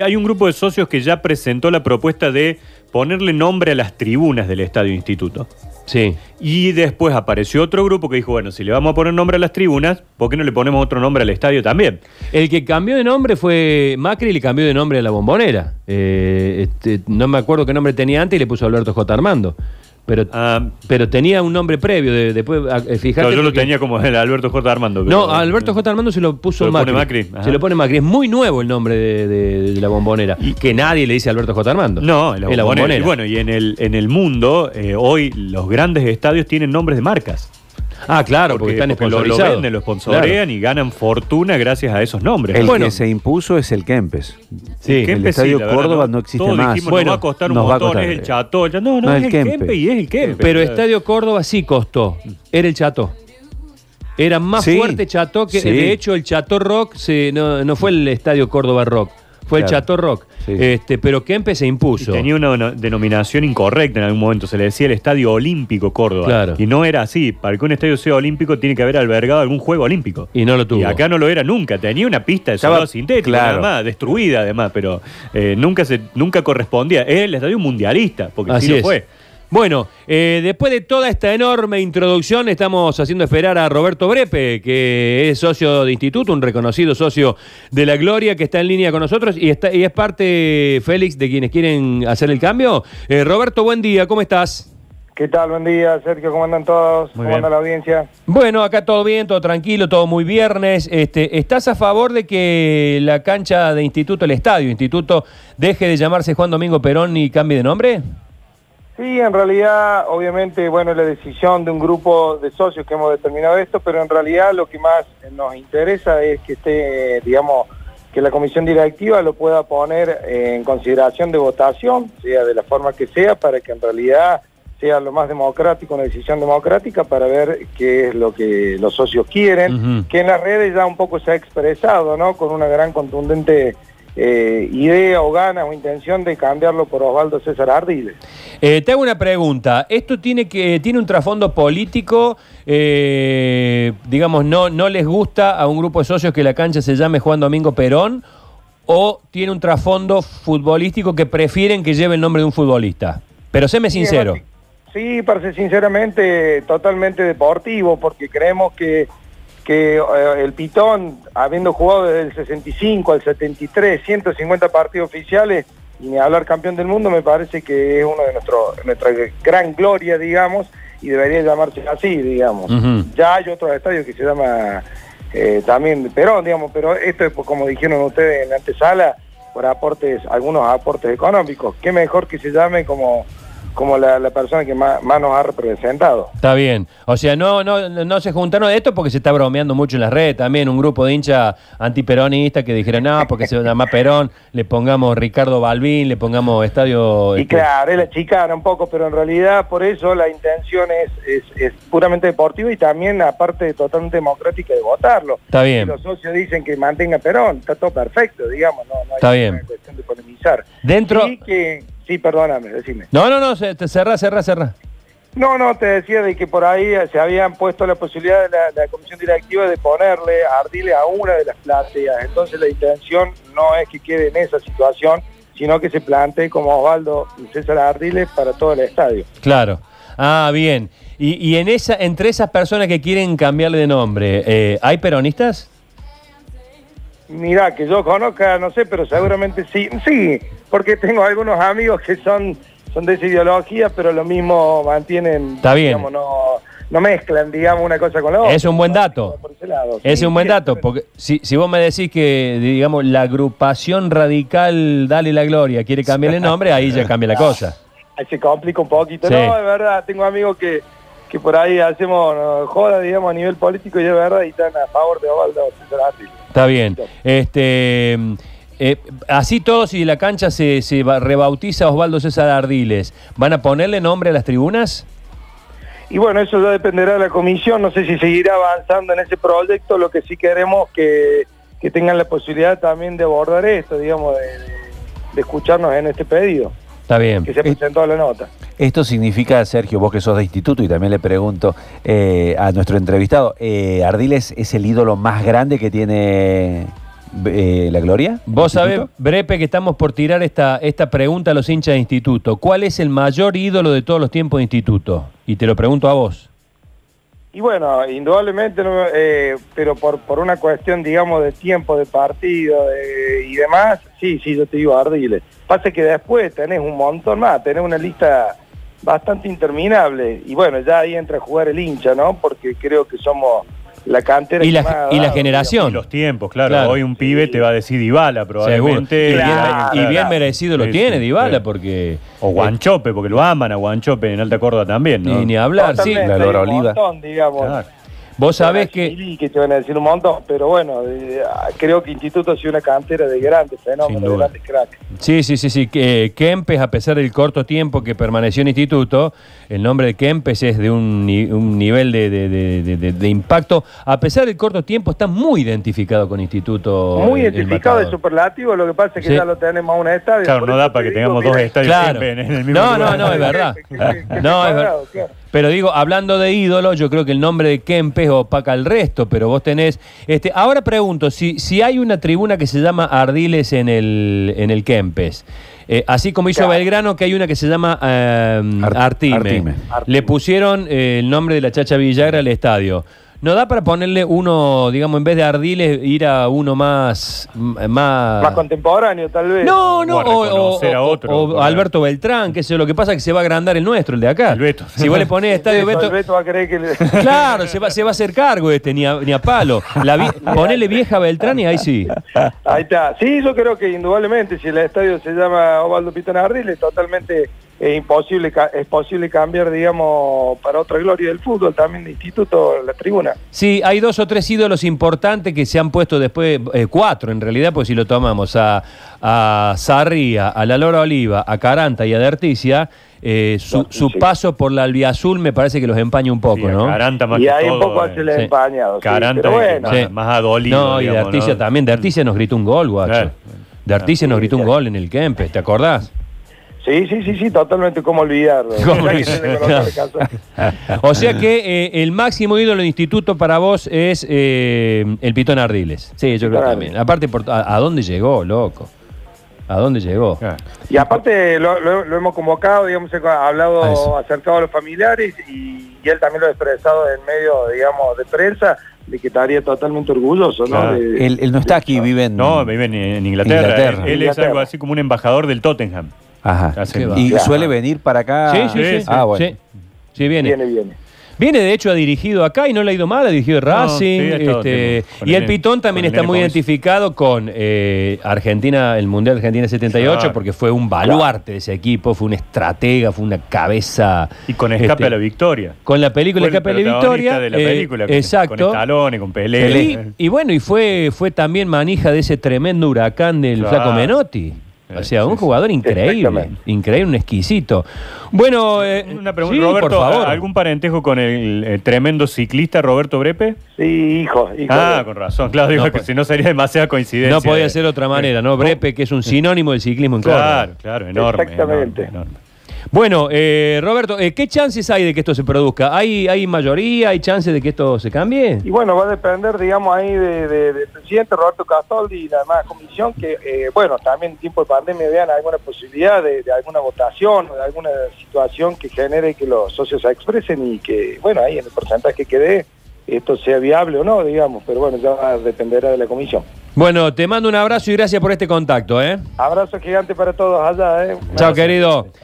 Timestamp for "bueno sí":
469.24-469.56